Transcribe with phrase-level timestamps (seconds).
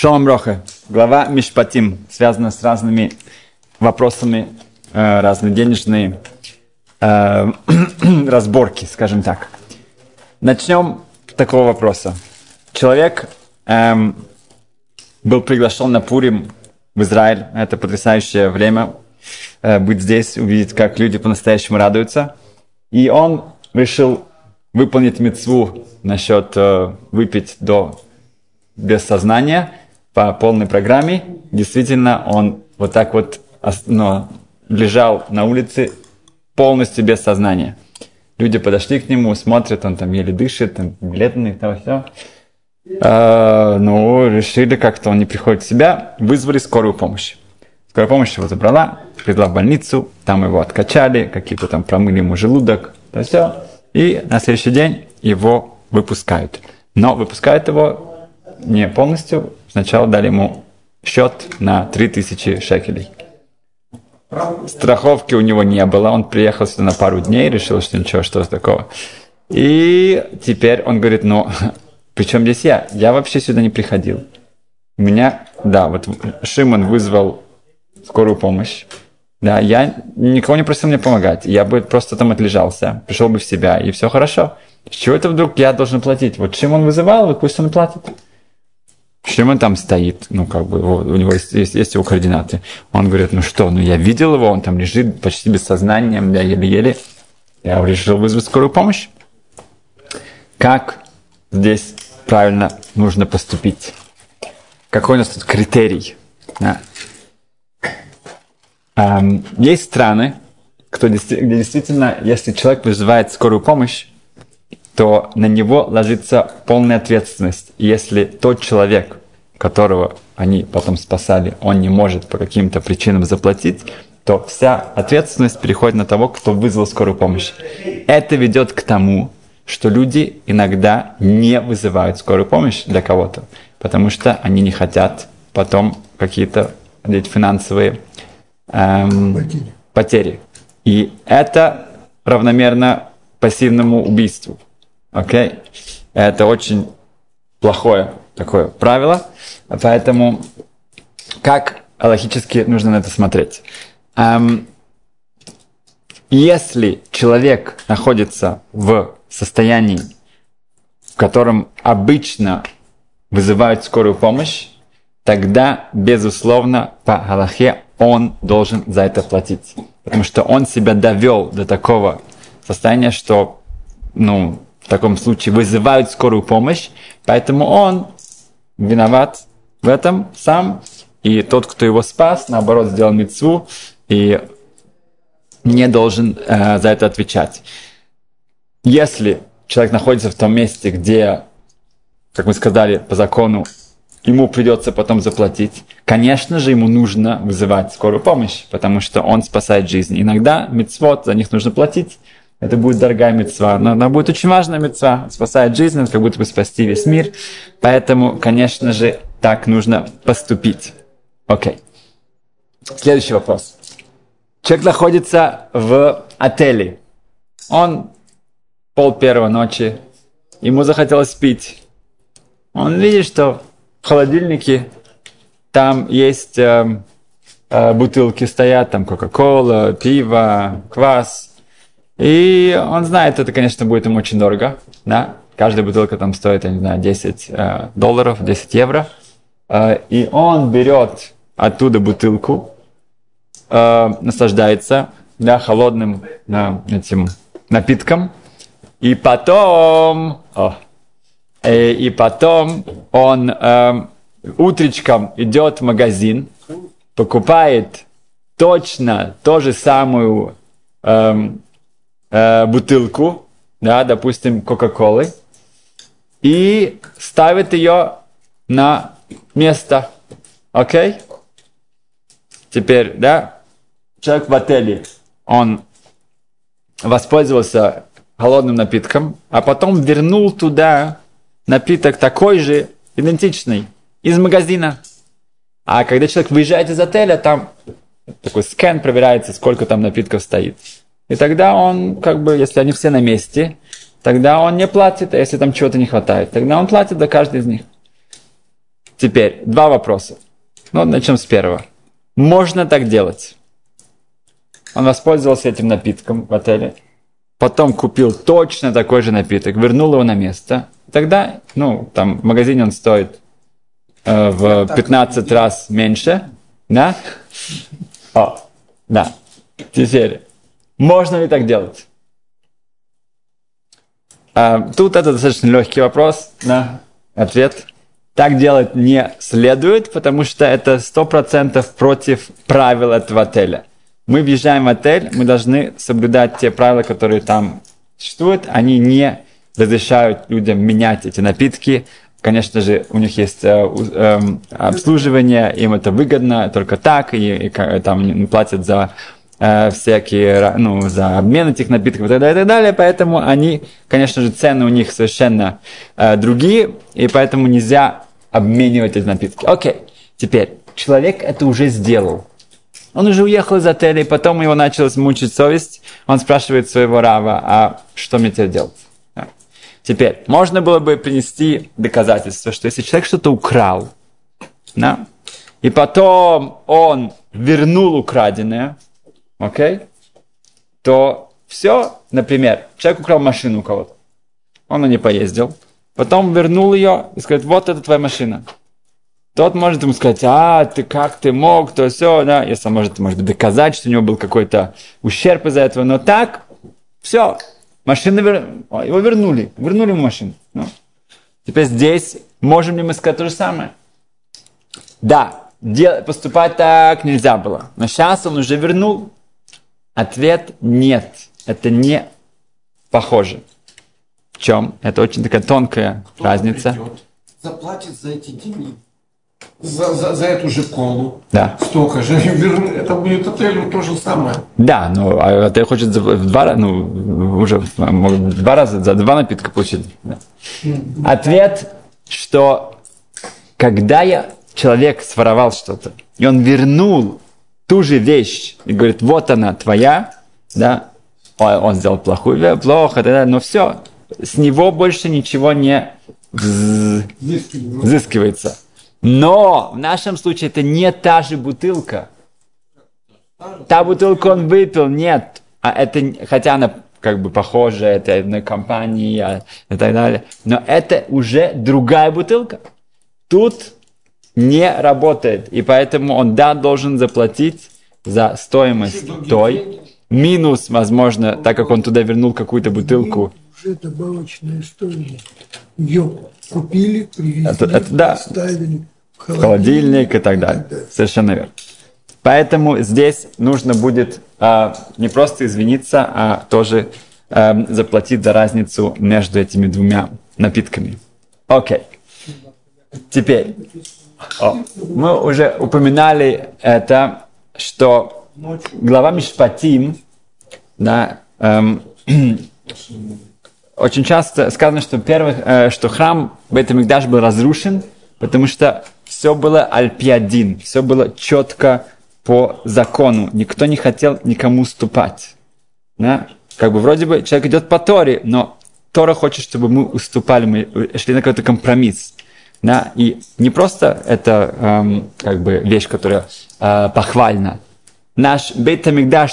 [0.00, 0.62] Шалом Роха.
[0.88, 3.10] Глава Мишпатим связана с разными
[3.80, 4.46] вопросами,
[4.92, 6.20] э, разные денежные
[7.00, 7.46] э,
[8.28, 9.48] разборки, скажем так.
[10.40, 12.14] Начнем с такого вопроса.
[12.72, 13.28] Человек
[13.66, 14.14] эм,
[15.24, 16.48] был приглашен на Пурим
[16.94, 17.46] в Израиль.
[17.52, 18.94] Это потрясающее время
[19.62, 22.36] э, быть здесь, увидеть, как люди по-настоящему радуются.
[22.92, 24.28] И он решил
[24.72, 28.00] выполнить мецву насчет э, выпить до
[28.76, 29.72] без сознания
[30.18, 31.22] по полной программе.
[31.52, 33.40] Действительно, он вот так вот
[33.86, 34.26] ну,
[34.68, 35.92] лежал на улице
[36.56, 37.76] полностью без сознания.
[38.36, 42.04] Люди подошли к нему, смотрят, он там еле дышит, там бледный, там все.
[43.00, 47.36] А, ну, решили как-то, он не приходит в себя, вызвали скорую помощь.
[47.88, 52.92] Скорая помощь его забрала, привезла в больницу, там его откачали, какие-то там промыли ему желудок,
[53.12, 53.54] то все.
[53.94, 56.60] И на следующий день его выпускают.
[56.96, 58.26] Но выпускают его
[58.58, 59.52] не полностью.
[59.68, 60.64] Сначала дали ему
[61.04, 63.08] счет на 3000 шекелей.
[64.66, 66.10] Страховки у него не было.
[66.10, 68.88] Он приехал сюда на пару дней, решил, что ничего, что такого.
[69.48, 71.48] И теперь он говорит, ну,
[72.14, 72.86] причем здесь я?
[72.92, 74.24] Я вообще сюда не приходил.
[74.98, 76.08] У меня, да, вот
[76.42, 77.42] Шимон вызвал
[78.04, 78.84] скорую помощь.
[79.40, 81.46] Да, я никого не просил мне помогать.
[81.46, 84.54] Я бы просто там отлежался, пришел бы в себя, и все хорошо.
[84.90, 86.38] С чего это вдруг я должен платить?
[86.38, 88.02] Вот чем он вызывал, вот пусть он платит.
[89.28, 90.26] Чем он там стоит?
[90.30, 92.62] Ну, как бы, у него есть, есть, есть его координаты.
[92.92, 96.40] Он говорит, ну что, ну я видел его, он там лежит почти без сознания, я
[96.40, 96.96] еле-еле.
[97.62, 99.08] Я решил вызвать скорую помощь.
[100.56, 101.00] Как
[101.52, 101.94] здесь
[102.26, 103.92] правильно нужно поступить?
[104.88, 106.16] Какой у нас тут критерий?
[106.58, 106.80] Да.
[108.96, 110.36] Эм, есть страны,
[110.88, 114.06] кто, где действительно, если человек вызывает скорую помощь,
[114.98, 117.70] то на него ложится полная ответственность.
[117.78, 119.17] если тот человек,
[119.58, 123.82] которого они потом спасали, он не может по каким-то причинам заплатить,
[124.24, 127.52] то вся ответственность переходит на того, кто вызвал скорую помощь.
[128.06, 129.30] Это ведет к тому,
[129.66, 133.44] что люди иногда не вызывают скорую помощь для кого-то,
[133.78, 136.72] потому что они не хотят потом какие-то
[137.04, 138.00] финансовые
[138.70, 139.72] эм, потери.
[139.92, 140.40] потери.
[140.84, 141.88] И это
[142.24, 143.08] равномерно
[143.40, 144.58] пассивному убийству.
[145.10, 145.48] Окей?
[145.48, 145.58] Okay?
[146.14, 146.88] Это очень
[147.60, 149.26] плохое такое правило.
[149.68, 150.40] Поэтому
[151.42, 153.62] как логически нужно на это смотреть?
[154.16, 154.66] Эм,
[156.30, 160.00] если человек находится в состоянии,
[161.04, 162.62] в котором обычно
[163.30, 164.68] вызывают скорую помощь,
[165.24, 169.74] тогда, безусловно, по Галахе он должен за это платить.
[170.04, 172.22] Потому что он себя довел до такого
[172.64, 173.60] состояния, что
[174.14, 176.88] ну, в таком случае вызывают скорую помощь,
[177.26, 178.06] поэтому он
[178.78, 179.44] виноват
[179.82, 180.82] в этом сам,
[181.22, 183.68] и тот, кто его спас, наоборот, сделал мецву
[184.08, 184.40] и
[185.64, 187.62] не должен э, за это отвечать.
[188.84, 191.42] Если человек находится в том месте, где,
[192.32, 193.64] как мы сказали, по закону
[194.22, 199.90] ему придется потом заплатить, конечно же, ему нужно вызывать скорую помощь, потому что он спасает
[199.90, 200.20] жизнь.
[200.20, 202.18] Иногда мецвод, за них нужно платить,
[202.60, 206.44] это будет дорогая мецва, но она будет очень важная мецва, спасает жизнь, как будто бы
[206.44, 207.32] спасти весь мир.
[207.80, 210.92] Поэтому, конечно же, так нужно поступить.
[211.46, 211.78] Окей.
[212.82, 213.76] Следующий вопрос.
[214.62, 216.98] Человек находится в отеле.
[217.68, 218.10] Он
[218.94, 219.98] пол первого ночи,
[220.60, 221.82] ему захотелось пить.
[222.72, 223.62] Он видит, что
[224.02, 224.88] в холодильнике
[225.70, 227.02] там есть э,
[227.70, 231.54] э, бутылки стоят, там Кока-Кола, пиво, квас–
[232.18, 234.78] и он знает, это, конечно, будет ему очень дорого.
[235.04, 235.36] Да?
[235.56, 239.08] Каждая бутылка там стоит, я не знаю, 10 э, долларов, 10 евро.
[239.68, 242.70] Э, и он берет оттуда бутылку,
[243.70, 247.28] э, наслаждается да, холодным да, этим
[247.70, 248.30] напитком.
[249.00, 250.74] И потом, о,
[251.62, 254.06] э, и потом он э,
[254.56, 256.48] утречком идет в магазин,
[257.14, 258.06] покупает
[258.56, 260.56] точно то же самую
[261.02, 261.62] эм,
[262.30, 263.46] э, бутылку,
[263.80, 265.32] да, допустим, Кока-Колы,
[266.42, 268.16] и ставит ее
[268.68, 269.16] на
[269.54, 270.10] место.
[270.72, 271.12] Окей?
[271.12, 271.22] Okay?
[272.70, 273.60] Теперь, да,
[274.20, 275.04] человек в отеле,
[275.46, 275.82] он
[277.02, 278.04] воспользовался
[278.36, 281.18] холодным напитком, а потом вернул туда
[281.66, 283.86] напиток такой же, идентичный,
[284.22, 285.00] из магазина.
[285.84, 287.70] А когда человек выезжает из отеля, там
[288.42, 290.76] такой скан проверяется, сколько там напитков стоит.
[291.28, 293.76] И тогда он, как бы, если они все на месте,
[294.22, 297.60] тогда он не платит, а если там чего-то не хватает, тогда он платит за каждый
[297.60, 297.82] из них.
[299.16, 300.38] Теперь два вопроса.
[300.92, 301.84] Ну, начнем с первого.
[302.36, 303.56] Можно так делать.
[304.94, 306.94] Он воспользовался этим напитком в отеле,
[307.58, 310.88] потом купил точно такой же напиток, вернул его на место.
[311.12, 313.38] Тогда, ну, там в магазине он стоит
[314.24, 316.48] э, в 15 раз меньше,
[316.88, 317.14] да?
[318.34, 318.58] О,
[319.08, 319.32] да.
[319.92, 320.42] Теперь,
[320.98, 322.06] можно ли так делать?
[324.54, 327.00] А, тут это достаточно легкий вопрос, да?
[327.34, 327.86] Ответ.
[328.34, 333.84] Так делать не следует, потому что это сто процентов против правил этого отеля.
[334.26, 337.80] Мы въезжаем в отель, мы должны соблюдать те правила, которые там
[338.16, 338.64] существуют.
[338.68, 339.40] Они не
[339.76, 342.06] разрешают людям менять эти напитки.
[342.40, 344.40] Конечно же, у них есть э, э,
[344.70, 349.10] обслуживание, им это выгодно только так, и, и, там платят за
[349.58, 352.92] всякие, ну, за обмен этих напитков и так далее, и так далее.
[352.92, 355.80] Поэтому они, конечно же, цены у них совершенно
[356.16, 358.22] э, другие, и поэтому нельзя
[358.52, 359.66] обменивать эти напитки.
[359.66, 359.96] Окей,
[360.36, 362.46] теперь человек это уже сделал.
[363.14, 366.02] Он уже уехал из отеля, и потом его началась мучить совесть.
[366.26, 368.94] Он спрашивает своего рава, а что мне теперь делать?
[370.02, 374.08] Теперь, можно было бы принести доказательство, что если человек что-то украл,
[374.94, 375.26] да,
[375.82, 378.96] и потом он вернул украденное,
[379.58, 380.06] окей, okay,
[381.02, 384.14] то все, например, человек украл машину у кого-то,
[384.88, 385.74] он на ней поездил,
[386.14, 388.64] потом вернул ее и сказать, вот это твоя машина.
[389.54, 393.18] Тот может ему сказать, а, ты как ты мог, то все, да, если он может,
[393.18, 396.62] может доказать, что у него был какой-то ущерб из-за этого, но так,
[397.20, 397.58] все,
[398.04, 398.68] машина, вер...
[399.04, 400.54] его вернули, вернули ему машину.
[400.74, 400.86] Ну.
[401.66, 403.90] Теперь здесь можем ли мы сказать то же самое?
[405.20, 406.22] Да, дел...
[406.22, 409.30] поступать так нельзя было, но сейчас он уже вернул.
[410.18, 411.32] Ответ нет,
[411.64, 412.24] это не
[413.12, 413.62] похоже.
[414.50, 414.96] В чем?
[415.00, 416.90] Это очень такая тонкая Кто разница.
[416.90, 417.22] Придет,
[417.62, 418.96] заплатит за эти деньги
[419.78, 421.40] за, за, за эту же колу.
[421.52, 421.76] Да.
[421.80, 422.34] Столько же.
[422.34, 424.56] Это будет отелю то же самое.
[424.76, 429.36] Да, но а отель хочет в два раза, ну, уже может, два раза, за два
[429.36, 430.04] напитка получить.
[430.24, 430.36] Да.
[431.24, 431.94] Ответ,
[432.28, 432.98] что
[433.76, 437.40] когда я, человек своровал что-то, и он вернул
[437.88, 440.34] ту же вещь, и говорит, вот она твоя,
[440.74, 441.10] да,
[441.58, 444.02] он сделал плохую, плохо, да, но все,
[444.40, 446.12] с него больше ничего не
[446.52, 448.78] взыскивается.
[449.22, 452.28] Но в нашем случае это не та же бутылка.
[453.88, 455.62] Та бутылка он выпил, нет.
[455.80, 460.44] А это, хотя она как бы похожа, это одной компании а, и так далее.
[460.64, 462.78] Но это уже другая бутылка.
[463.48, 463.94] Тут
[464.58, 465.68] не работает.
[465.68, 467.90] И поэтому он, да, должен заплатить
[468.24, 470.00] за стоимость той.
[470.30, 473.52] Минус, возможно, так как он туда вернул какую-то бутылку.
[473.78, 475.46] Уже добавочная стоимость.
[475.96, 476.30] Ее
[476.70, 478.36] купили, привезли, это, это, да.
[478.36, 479.02] ставили
[479.38, 480.84] в холодильник и так далее.
[481.10, 481.70] Совершенно верно.
[482.42, 487.08] Поэтому здесь нужно будет э, не просто извиниться, а тоже
[487.48, 491.16] э, заплатить за разницу между этими двумя напитками.
[491.68, 492.02] Окей.
[493.30, 494.17] Теперь, о,
[494.96, 497.44] мы уже упоминали это,
[497.76, 498.48] что
[498.92, 500.18] глава Мишпатим,
[500.96, 502.02] да, эм,
[503.96, 508.02] очень часто сказано, что, первых, э, что храм Бет-Мигдаш был разрушен,
[508.38, 512.06] потому что все было альпиадин, все было четко
[512.44, 513.50] по закону.
[513.52, 515.56] Никто не хотел никому уступать.
[516.16, 516.48] Да?
[516.76, 518.78] Как бы вроде бы человек идет по Торе, но
[519.12, 522.34] Тора хочет, чтобы мы уступали, мы шли на какой-то компромисс.
[522.82, 523.12] Да?
[523.16, 526.46] И не просто это эм, как бы вещь, которая
[526.80, 527.80] э, похвальна.
[528.36, 529.04] Наш Бейт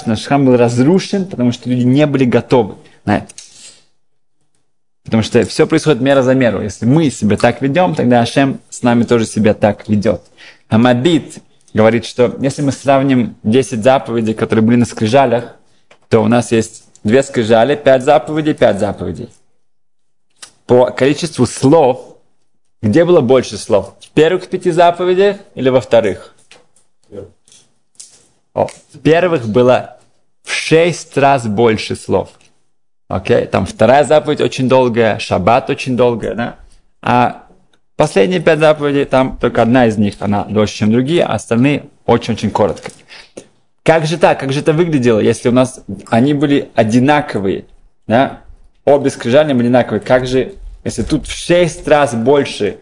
[0.06, 3.28] наш храм был разрушен, потому что люди не были готовы на это.
[5.04, 6.62] Потому что все происходит мера за меру.
[6.62, 10.22] Если мы себя так ведем, тогда Ашем с нами тоже себя так ведет.
[10.68, 11.38] Амабит
[11.74, 15.56] говорит, что если мы сравним 10 заповедей, которые были на скрижалях,
[16.08, 19.28] то у нас есть две скрижали, 5 заповедей, 5 заповедей.
[20.66, 22.15] По количеству слов,
[22.82, 23.94] где было больше слов?
[24.00, 26.34] В первых пяти заповедях или во вторых?
[28.54, 29.98] О, в первых было
[30.42, 32.30] в шесть раз больше слов–
[33.08, 33.46] Окей, okay?
[33.46, 36.56] там вторая заповедь очень долгая, шаббат очень долгая, да?
[37.02, 37.44] А
[37.94, 42.50] последние пять заповедей, там только одна из них, она дольше, чем другие, а остальные очень-очень
[42.50, 42.90] коротко.
[43.84, 44.40] Как же так?
[44.40, 47.66] Как же это выглядело, если у нас они были одинаковые,
[48.08, 48.40] да?
[48.84, 50.00] Обе скрижали одинаковые.
[50.00, 50.54] Как же,
[50.86, 52.78] если тут в шесть раз больше,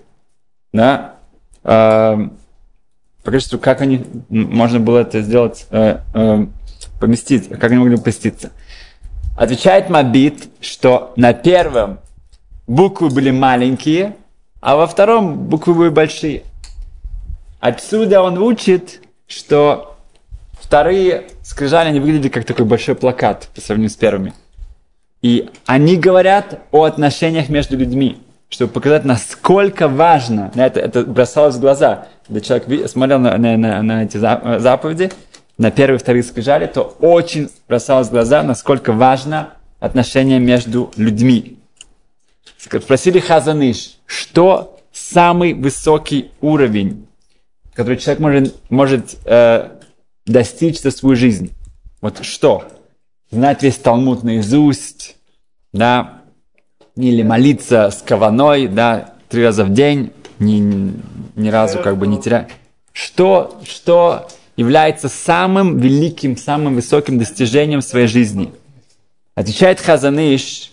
[0.75, 1.15] да?
[1.63, 2.29] Э,
[3.23, 6.47] по количеству, как они, можно было это сделать, э, э,
[7.01, 8.53] поместить, как они могли поместиться?
[9.39, 11.99] Отвечает Мабит, что на первом
[12.67, 14.17] буквы были маленькие,
[14.61, 16.43] а во втором буквы были большие.
[17.59, 19.97] отсюда он учит, что
[20.61, 24.35] вторые скрижали, они выглядели как такой большой плакат по сравнению с первыми.
[25.25, 28.19] И они говорят о отношениях между людьми,
[28.51, 33.83] чтобы показать, насколько важно, это, это бросалось в глаза, когда человек смотрел на, на, на,
[33.83, 35.13] на эти заповеди,
[35.57, 41.57] на первые и вторые скрижали, то очень бросалось в глаза, насколько важно отношение между людьми.
[42.59, 47.07] Спросили Хазаныш, что самый высокий уровень,
[47.73, 49.71] который человек может, может э,
[50.27, 51.51] достичь за свою жизнь?
[52.03, 52.65] Вот что?
[53.35, 55.17] Знать весь Талмуд наизусть,
[55.73, 56.23] да,
[56.95, 60.93] или молиться с каваной, да, три раза в день, ни,
[61.35, 62.51] ни разу как бы не терять.
[62.93, 68.53] Что, что является самым великим, самым высоким достижением своей жизни?
[69.35, 70.71] Отвечает Хазаныш,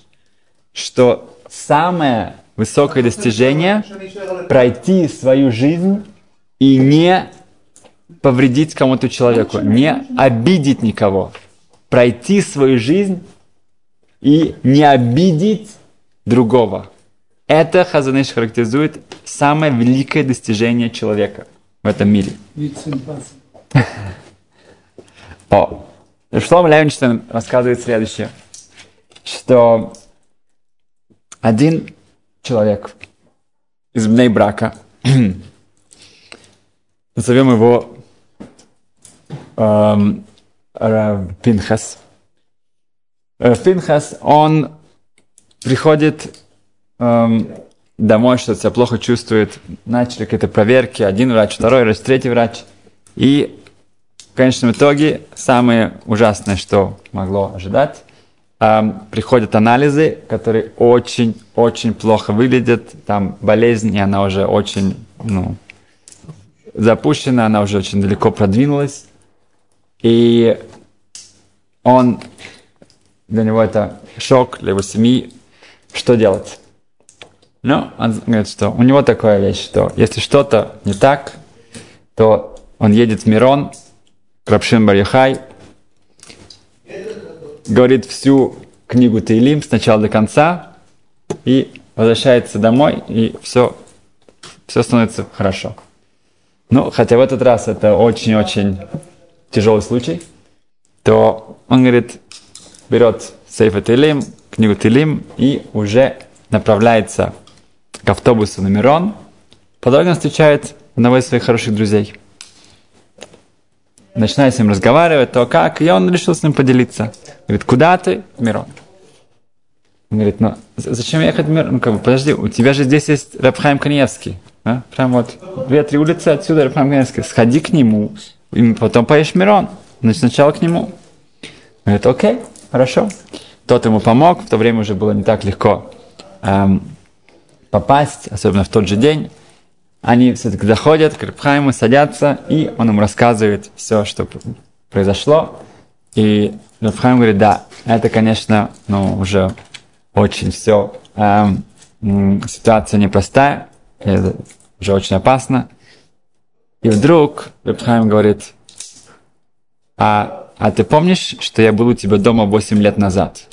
[0.72, 3.84] что самое высокое достижение–
[4.50, 6.04] пройти свою жизнь
[6.60, 7.28] и не
[8.22, 11.32] повредить кому-то человеку, не обидеть никого.
[11.92, 13.22] Пройти свою жизнь
[14.22, 15.76] и не обидеть
[16.26, 16.90] другого.
[17.48, 21.48] Это Хазаныш характеризует самое великое достижение человека
[21.84, 22.32] в этом мире.
[25.50, 25.86] О,
[26.40, 28.30] Шлом Левинштейн рассказывает следующее,
[29.26, 29.92] что
[31.42, 31.94] один
[32.42, 32.96] человек
[33.94, 34.76] из бней брака,
[37.16, 37.98] назовем его
[39.58, 40.24] эм,
[40.82, 42.00] Пинхас,
[43.40, 44.72] э, Пинхас, он
[45.64, 46.36] приходит
[46.98, 47.50] эм,
[48.00, 52.64] домой, что себя плохо чувствует, начали какие-то проверки, один врач, второй врач, третий врач,
[53.16, 53.60] и
[54.34, 58.04] в конечном итоге самое ужасное, что могло ожидать,
[58.60, 65.58] эм, приходят анализы, которые очень-очень плохо выглядят, там болезнь, и она уже очень, ну,
[66.74, 69.06] запущена, она уже очень далеко продвинулась,
[70.02, 70.58] и
[71.84, 72.20] он,
[73.28, 75.34] для него это шок, для его семьи,
[75.94, 76.60] что делать?
[77.64, 81.34] Ну, он говорит, что у него такая вещь, что если что-то не так,
[82.16, 83.72] то он едет в Мирон,
[84.46, 85.40] Крапшин Барихай,
[87.68, 88.56] говорит всю
[88.88, 90.74] книгу Таилим с начала до конца
[91.46, 93.78] и возвращается домой, и все,
[94.66, 95.76] все становится хорошо.
[96.70, 98.80] Ну, хотя в этот раз это очень-очень
[99.52, 100.22] тяжелый случай,
[101.04, 102.20] то он говорит,
[102.90, 106.18] берет Сейфа Таилим, книгу Тилим и уже
[106.50, 107.34] направляется
[107.92, 109.14] к автобусу на Мирон.
[109.80, 112.14] По дороге он встречает одного из своих хороших друзей.
[114.14, 117.14] Начинает с ним разговаривать, то как, и он решил с ним поделиться.
[117.48, 118.24] Говорит, куда ты?
[118.38, 118.66] Мирон.
[120.10, 121.74] Он говорит, ну зачем ехать в Мирон?
[121.74, 124.38] Ну как бы, подожди, у тебя же здесь есть Рабхайм Каневский.
[124.66, 124.82] А?
[124.96, 127.24] Прям вот две-три улицы отсюда Рабхайм Каневский.
[127.24, 128.12] Сходи к нему,
[128.52, 129.70] и потом поешь Мирон.
[130.02, 130.92] Значит, сначала к нему.
[131.86, 132.40] Говорит, окей,
[132.72, 133.10] хорошо.
[133.68, 135.92] Тот ему помог, в то время уже было не так легко
[136.42, 136.84] эм,
[137.70, 139.32] попасть, особенно в тот же день.
[140.02, 144.28] Они все-таки заходят к Рабхайму, садятся, и он им рассказывает все, что
[144.90, 145.60] произошло.
[146.16, 149.54] И Рабхайм говорит, да, это, конечно, ну, уже
[150.14, 151.64] очень все, эм,
[152.48, 153.68] ситуация непростая,
[154.00, 154.36] это
[154.80, 155.70] уже очень опасно.
[156.82, 158.54] И вдруг Рабхайм говорит,
[160.04, 163.44] а, а ты помнишь, что я был у тебя дома 8 лет назад?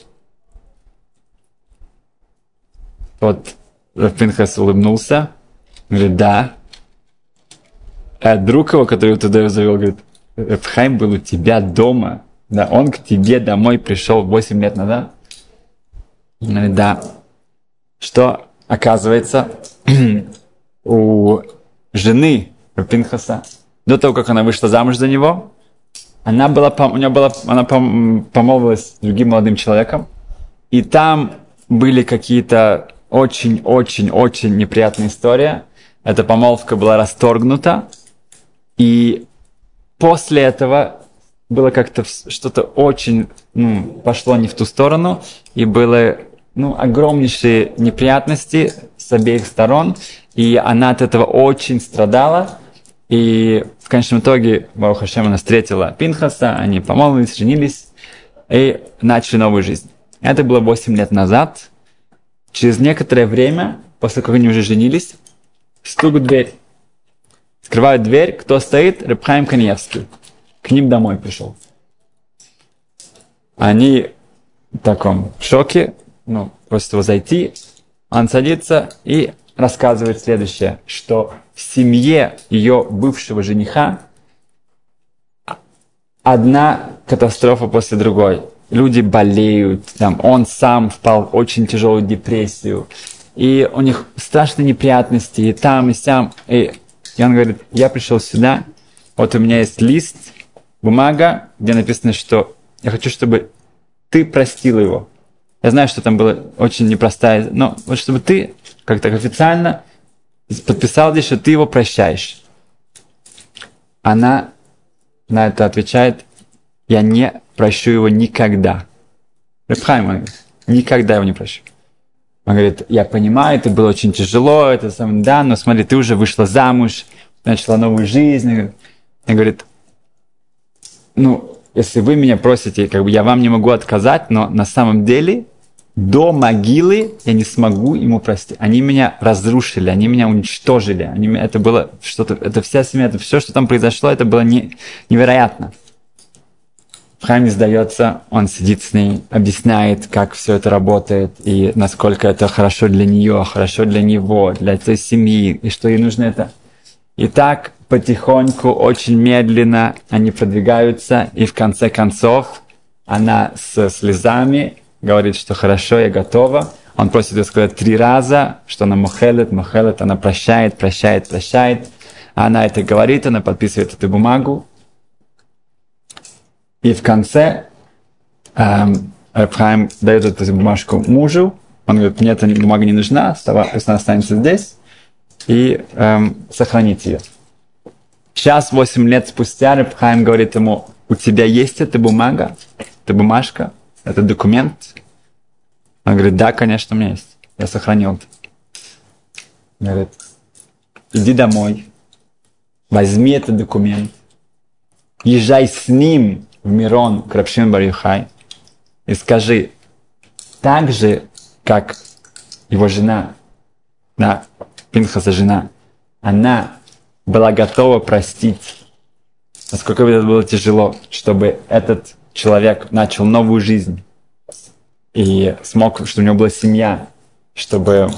[3.20, 3.54] Вот
[3.94, 5.32] Рафинхас улыбнулся,
[5.90, 6.54] говорит, да.
[8.22, 9.96] А друг его, который туда завел, говорит,
[10.36, 15.12] Эфхайм был у тебя дома, да, он к тебе домой пришел 8 лет назад.
[16.40, 17.02] Говорит, да.
[17.98, 19.50] Что оказывается,
[20.84, 21.40] у
[21.92, 22.52] жены
[22.88, 23.42] Пинхаса,
[23.84, 25.52] до того, как она вышла замуж за него,
[26.28, 30.08] она была, у нее была, она помолвилась с другим молодым человеком,
[30.70, 31.32] и там
[31.70, 35.64] были какие-то очень-очень-очень неприятная история.
[36.04, 37.88] Эта помолвка была расторгнута,
[38.76, 39.24] и
[39.96, 40.96] после этого
[41.48, 45.22] было как-то что-то очень ну, пошло не в ту сторону,
[45.54, 46.18] и было
[46.54, 49.96] ну, огромнейшие неприятности с обеих сторон,
[50.34, 52.58] и она от этого очень страдала,
[53.08, 57.88] и в конечном итоге Баруха Хашем она встретила Пинхаса, они помолвились, женились
[58.48, 59.90] и начали новую жизнь.
[60.20, 61.70] Это было 8 лет назад,
[62.52, 65.14] Через некоторое время, после как они уже женились,
[65.82, 66.54] стук в дверь.
[67.62, 69.02] Скрывают дверь, кто стоит?
[69.02, 70.06] Рыбхайм Каневский.
[70.62, 71.54] К ним домой пришел.
[73.56, 74.08] Они
[74.72, 75.94] в таком шоке,
[76.26, 77.52] ну, просят его зайти.
[78.10, 83.98] Он садится и рассказывает следующее, что в семье ее бывшего жениха
[86.22, 88.42] одна катастрофа после другой.
[88.70, 92.86] Люди болеют, там, он сам впал в очень тяжелую депрессию,
[93.34, 96.32] и у них страшные неприятности, и там, и сям.
[96.46, 96.72] И,
[97.16, 98.62] и он говорит, я пришел сюда,
[99.16, 100.16] вот у меня есть лист,
[100.82, 103.50] бумага, где написано, что я хочу, чтобы
[104.10, 105.08] ты простил его.
[105.62, 108.54] Я знаю, что там была очень непростая, но вот чтобы ты
[108.88, 109.82] как так официально
[110.66, 112.40] подписал здесь, что ты его прощаешь.
[114.00, 114.48] Она
[115.28, 116.24] на это отвечает,
[116.88, 118.86] я не прощу его никогда.
[119.68, 120.24] Рабхайм,
[120.66, 121.60] никогда его не прощу.
[122.46, 126.16] Он говорит, я понимаю, это было очень тяжело, это сам, да, но смотри, ты уже
[126.16, 127.04] вышла замуж,
[127.44, 128.72] начала новую жизнь.
[129.26, 129.66] Он говорит,
[131.14, 135.04] ну, если вы меня просите, как бы я вам не могу отказать, но на самом
[135.04, 135.44] деле
[135.98, 138.56] до могилы я не смогу ему простить.
[138.60, 141.02] Они меня разрушили, они меня уничтожили.
[141.02, 144.76] Они, это было что-то, это вся семья, это все, что там произошло, это было не,
[145.10, 145.72] невероятно.
[147.18, 152.46] В храме сдается, он сидит с ней, объясняет, как все это работает, и насколько это
[152.46, 156.52] хорошо для нее, хорошо для него, для этой семьи, и что ей нужно это.
[157.16, 162.62] И так потихоньку, очень медленно они продвигаются, и в конце концов
[163.04, 166.72] она с слезами говорит, что хорошо, я готова.
[166.96, 171.88] Он просит ее сказать три раза, что она мухелет, мухелет, она прощает, прощает, прощает.
[172.34, 174.66] Она это говорит, она подписывает эту бумагу.
[176.82, 177.66] И в конце
[178.54, 181.58] эм, Рабхайм дает эту бумажку мужу.
[181.86, 184.76] Он говорит, мне эта бумага не нужна, она останется здесь.
[185.46, 187.20] И эм, сохранить ее.
[188.34, 192.56] Сейчас, 8 лет спустя, Рабхайм говорит ему, у тебя есть эта бумага,
[193.04, 193.72] эта бумажка?
[194.08, 194.94] Это документ?
[196.06, 197.36] Он говорит, да, конечно, у меня есть.
[197.58, 198.24] Я сохранил это.
[199.80, 200.08] Говорит,
[201.12, 201.84] иди домой,
[202.88, 204.10] возьми этот документ,
[205.24, 208.28] езжай с ним в Мирон к Рапшин Барюхай
[209.04, 209.72] и скажи,
[210.62, 211.24] так же,
[211.62, 211.94] как
[212.70, 213.34] его жена,
[214.16, 214.46] да,
[214.90, 215.68] Пинхаса жена,
[216.22, 216.78] она
[217.26, 218.86] была готова простить,
[219.70, 224.02] насколько это было тяжело, чтобы этот человек начал новую жизнь
[225.14, 227.08] и смог, чтобы у него была семья,
[227.54, 228.10] чтобы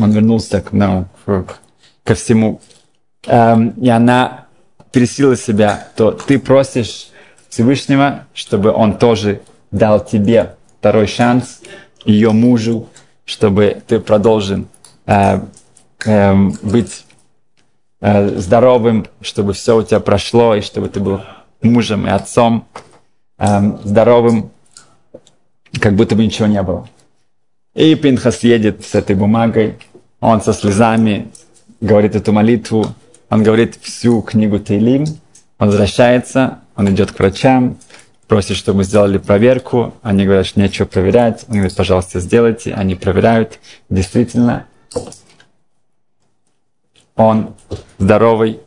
[0.00, 1.58] он вернулся к, ну, к,
[2.04, 2.60] ко всему.
[3.26, 4.46] Эм, и она
[4.90, 7.08] пересила себя, то ты просишь
[7.48, 11.60] Всевышнего, чтобы он тоже дал тебе второй шанс,
[12.04, 12.88] ее мужу,
[13.24, 14.66] чтобы ты продолжил
[15.06, 15.40] э,
[16.04, 17.04] э, быть
[18.00, 21.20] э, здоровым, чтобы все у тебя прошло, и чтобы ты был
[21.62, 22.66] мужем и отцом
[23.38, 24.50] эм, здоровым,
[25.80, 26.88] как будто бы ничего не было.
[27.74, 29.78] И Пинхас едет с этой бумагой,
[30.20, 31.30] он со слезами
[31.80, 32.94] говорит эту молитву,
[33.30, 35.04] он говорит всю книгу Тейлим,
[35.58, 37.78] он возвращается, он идет к врачам,
[38.28, 43.58] просит, чтобы сделали проверку, они говорят, что нечего проверять, он говорит, пожалуйста, сделайте, они проверяют,
[43.88, 44.66] действительно,
[47.16, 47.54] он
[47.98, 48.60] здоровый,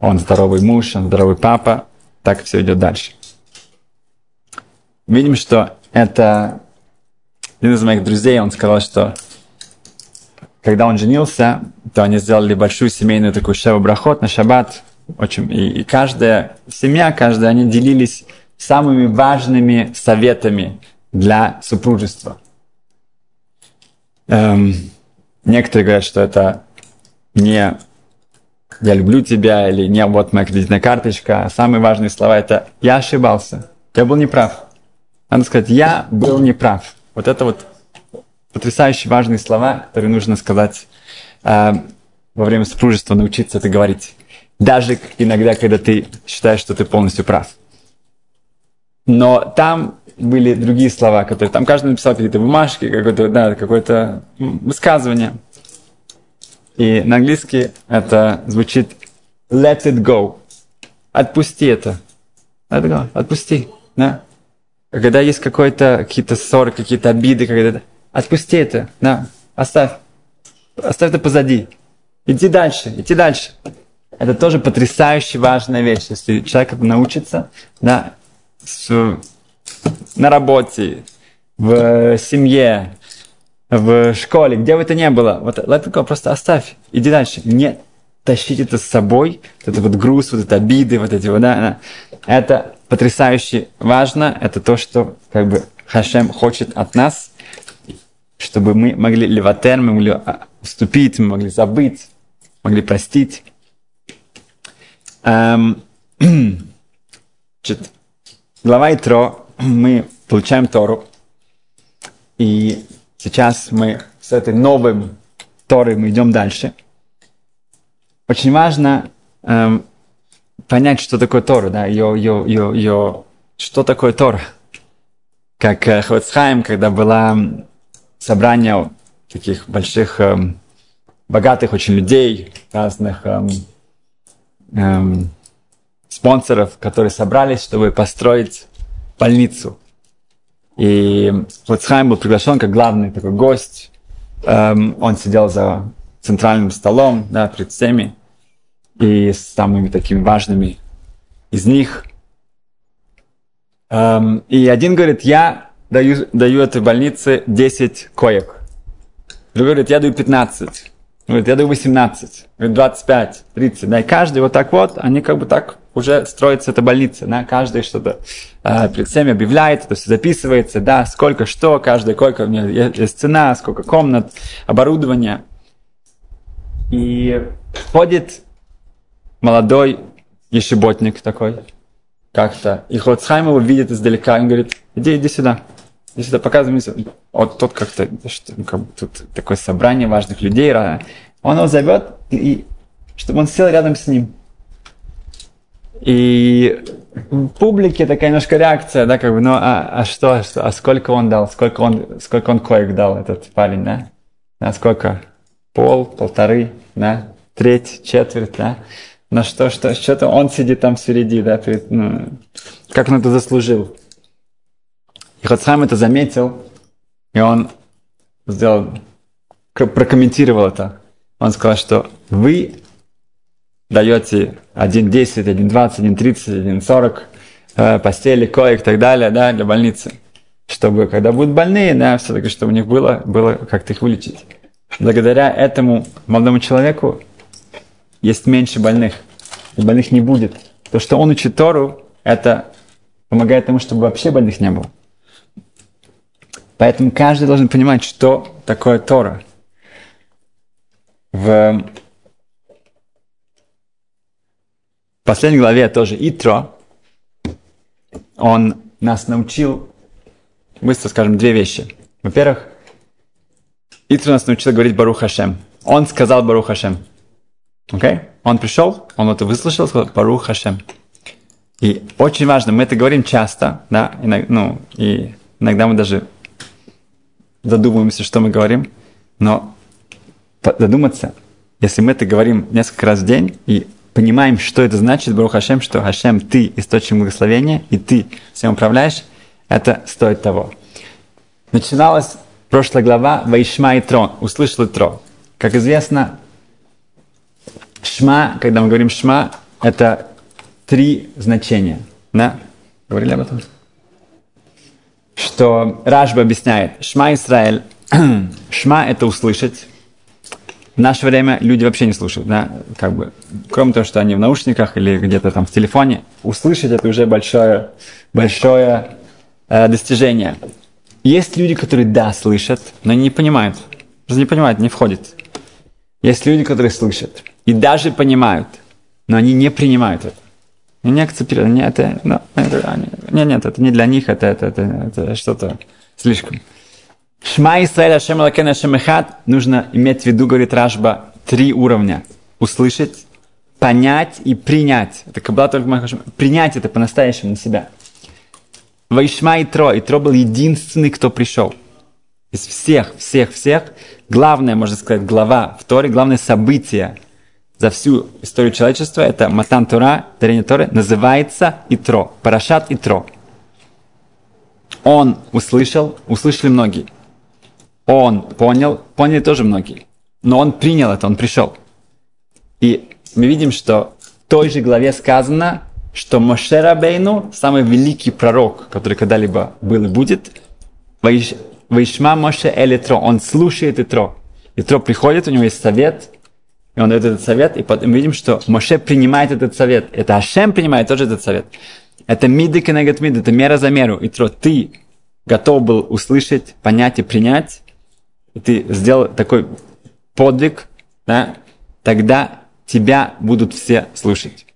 [0.00, 1.86] он здоровый муж, он здоровый папа,
[2.22, 3.12] так все идет дальше
[5.10, 6.60] видим, что это
[7.60, 9.14] один из моих друзей, он сказал, что
[10.62, 11.60] когда он женился,
[11.94, 14.82] то они сделали большую семейную такую шеву брахот на шаббат.
[15.18, 18.24] Очень, и, и каждая семья, каждая, они делились
[18.56, 20.80] самыми важными советами
[21.12, 22.38] для супружества.
[24.28, 24.74] Эм,
[25.44, 26.62] некоторые говорят, что это
[27.34, 27.76] не
[28.80, 31.44] «я люблю тебя» или «не вот моя кредитная карточка».
[31.44, 34.69] А самые важные слова– это «я ошибался», «я был неправ».
[35.30, 36.94] Надо сказать, я был неправ.
[37.14, 37.66] Вот это вот
[38.52, 40.88] потрясающе важные слова, которые нужно сказать
[41.44, 41.72] э,
[42.34, 44.14] во время супружества, научиться это говорить.
[44.58, 47.48] Даже иногда, когда ты считаешь, что ты полностью прав.
[49.06, 51.50] Но там были другие слова, которые...
[51.50, 55.34] Там каждый написал какие-то бумажки, какое-то да, какое высказывание.
[56.76, 58.90] И на английский это звучит
[59.48, 60.38] let it go.
[61.12, 62.00] Отпусти это.
[62.68, 63.08] Let it go.
[63.14, 63.68] Отпусти.
[63.96, 64.22] Да?
[64.90, 67.80] Когда есть какой-то, какие-то ссоры, какие-то обиды, когда
[68.12, 69.92] отпусти это, да, оставь,
[70.76, 71.68] оставь это позади,
[72.26, 73.52] иди дальше, иди дальше.
[74.18, 77.50] Это тоже потрясающе важная вещь, если человек научится,
[77.80, 78.14] да,
[78.62, 78.90] с,
[80.16, 81.04] на работе,
[81.56, 82.96] в семье,
[83.68, 87.40] в школе, где бы это ни было, вот go, просто оставь, иди дальше.
[87.44, 87.78] Не
[88.24, 91.78] тащить это с собой, вот этот вот груз, вот эти обиды, вот эти вот, да,
[92.26, 97.30] это потрясающе важно, это то, что как бы Хашем хочет от нас.
[98.36, 102.08] чтобы мы могли леватер, мы могли а, уступить, мы могли забыть,
[102.62, 103.42] могли простить.
[105.22, 105.82] Эм,
[106.18, 107.90] значит,
[108.64, 111.04] глава Итро, мы получаем Тору,
[112.38, 112.86] и
[113.18, 115.18] сейчас мы с этой новым
[115.66, 116.72] Торой мы идем дальше.
[118.26, 119.10] Очень важно
[119.42, 119.84] эм,
[120.70, 123.24] понять, что такое Тора, да, ее, ее, ее, ее,
[123.56, 124.40] что такое Тора.
[125.58, 127.66] Как э, Хвацхайм, когда было
[128.18, 128.88] собрание
[129.28, 130.60] таких больших, эм,
[131.28, 133.48] богатых очень людей, разных эм,
[134.72, 135.30] эм,
[136.08, 138.68] спонсоров, которые собрались, чтобы построить
[139.18, 139.76] больницу.
[140.76, 141.32] И
[141.66, 143.90] Хвацхайм был приглашен как главный такой гость.
[144.44, 148.14] Эм, он сидел за центральным столом, да, перед всеми
[149.00, 150.76] и самыми такими важными
[151.50, 152.04] из них.
[153.88, 158.60] Эм, и один говорит, я даю, даю этой больнице 10 коек.
[159.54, 160.92] Другой говорит, я даю 15.
[161.26, 162.46] Говорит, я даю 18.
[162.58, 163.88] Говорит, 25, 30.
[163.88, 167.42] Да, и каждый вот так вот, они как бы так уже строится эта больница, да,
[167.42, 168.20] каждый что-то
[168.62, 173.18] э, перед всеми объявляет, это все записывается, да, сколько что, каждая койка, у нее есть
[173.18, 174.30] цена, сколько комнат,
[174.66, 175.42] оборудование.
[176.92, 177.44] И
[177.92, 178.42] ходит
[179.40, 180.00] молодой
[180.50, 181.60] ешеботник такой,
[182.32, 182.84] как-то.
[182.88, 185.60] И Хоцхайм его видит издалека, и говорит, иди, иди сюда.
[186.16, 187.06] Иди сюда, показывай мне.
[187.32, 190.74] Вот тут как-то, что, ну, как тут такое собрание важных людей.
[191.42, 192.64] Он его зовет, и,
[193.16, 194.32] чтобы он сел рядом с ним.
[196.00, 196.82] И
[197.30, 200.72] в публике такая немножко реакция, да, как бы, ну, а, а что, а что, а
[200.72, 204.08] сколько он дал, сколько он, сколько он коек дал, этот парень, да?
[204.60, 205.20] А сколько?
[205.72, 207.28] Пол, полторы, да?
[207.54, 208.78] Треть, четверть, да?
[209.30, 212.28] На что, что, что-то он сидит там впереди, да, перед, ну,
[212.90, 213.96] как он это заслужил.
[215.42, 216.66] И Хоцхам это заметил,
[217.32, 217.70] и он
[218.46, 218.88] сделал,
[219.72, 221.00] прокомментировал это.
[221.38, 222.74] Он сказал, что вы
[223.88, 227.18] даете 1.10, 1.20, 1.30, 1.40
[227.76, 230.12] э, постели, коек и так далее, да, для больницы.
[230.66, 234.44] Чтобы, когда будут больные, да, все-таки, чтобы у них было, было как-то их вылечить.
[234.98, 237.22] Благодаря этому молодому человеку
[238.22, 239.14] есть меньше больных,
[239.76, 240.54] и больных не будет.
[240.90, 242.72] То, что он учит Тору, это
[243.28, 244.90] помогает тому, чтобы вообще больных не было.
[246.76, 249.42] Поэтому каждый должен понимать, что такое Тора.
[251.32, 251.84] В
[255.22, 256.74] последней главе тоже Итро,
[258.36, 259.88] он нас научил,
[260.80, 261.94] быстро скажем, две вещи.
[262.22, 262.66] Во-первых,
[264.08, 265.58] Итро нас научил говорить Барух Хашем.
[265.84, 266.98] Он сказал Барух Хашем.
[267.90, 268.20] Okay?
[268.42, 270.80] Он пришел, он это выслушал, сказал Барух Хашем.
[271.80, 276.26] И очень важно, мы это говорим часто, да, иногда, ну, и иногда мы даже
[277.62, 278.90] задумываемся, что мы говорим,
[279.38, 279.74] но
[280.62, 281.34] задуматься,
[281.80, 285.80] если мы это говорим несколько раз в день и понимаем, что это значит, Барух Хашем,
[285.80, 289.24] что Хашем, ты источник благословения, и ты всем управляешь,
[289.68, 290.72] это стоит того.
[291.72, 292.36] Начиналась
[292.68, 295.22] прошлая глава Вайшма и Трон, услышал Тро.
[295.56, 296.39] Как известно,
[298.02, 300.28] Шма, когда мы говорим шма, это
[300.86, 302.00] три значения.
[302.32, 302.56] Да?
[303.08, 303.60] Говорили об этом?
[305.34, 306.92] Что Рашба объясняет.
[307.04, 307.82] Шма Израиль.
[308.70, 309.86] шма это услышать.
[310.96, 313.32] В наше время люди вообще не слушают, да, как бы,
[313.70, 317.90] кроме того, что они в наушниках или где-то там в телефоне, услышать это уже большое,
[318.34, 319.16] большое
[319.68, 320.56] э, достижение.
[321.22, 323.76] Есть люди, которые да, слышат, но не понимают.
[324.26, 325.36] Просто не понимают, не входит.
[326.20, 328.68] Есть люди, которые слышат и даже понимают,
[329.26, 330.36] но они не принимают это.
[331.02, 331.70] Они не акцептируют.
[331.70, 335.78] Нет, это, ну, это, нет, нет, это не для них, это, это, это, это что-то
[336.16, 336.60] слишком.
[337.42, 338.96] Шма Исраэль Ашем Алакен Ашем
[339.46, 342.22] нужно иметь в виду, говорит Рашба, три уровня.
[342.58, 343.24] Услышать,
[343.78, 345.22] понять и принять.
[345.26, 345.88] Это кабла только
[346.36, 347.88] Принять это по-настоящему на себя.
[349.08, 349.94] Вайшма и Тро.
[349.94, 351.74] И Тро был единственный, кто пришел.
[352.52, 353.84] Из всех, всех, всех.
[354.28, 357.16] Главное, можно сказать, глава в Торе, главное событие–
[357.80, 363.24] за всю историю человечества, это Матан Тора, дарение Торы, называется Итро, Парашат Итро.
[365.02, 367.06] Он услышал, услышали многие.
[368.04, 370.06] Он понял, поняли тоже многие.
[370.42, 371.74] Но он принял это, он пришел.
[372.80, 378.88] И мы видим, что в той же главе сказано, что Моше Рабейну, самый великий пророк,
[378.90, 380.50] который когда-либо был и будет,
[381.22, 384.36] Вайшма Моше Элитро, он слушает Итро.
[384.76, 386.28] Итро приходит, у него есть совет,
[386.94, 390.08] и он дает этот совет, и потом видим, что Моше принимает этот совет.
[390.12, 391.66] Это Ашем принимает тоже этот совет.
[392.26, 394.16] Это миды кенегат мид, это мера за меру.
[394.16, 394.90] И то ты
[395.46, 397.82] готов был услышать, понять и принять.
[398.54, 399.66] и ты сделал такой
[400.34, 400.86] подвиг,
[401.26, 401.56] да,
[402.02, 404.66] тогда тебя будут все слушать.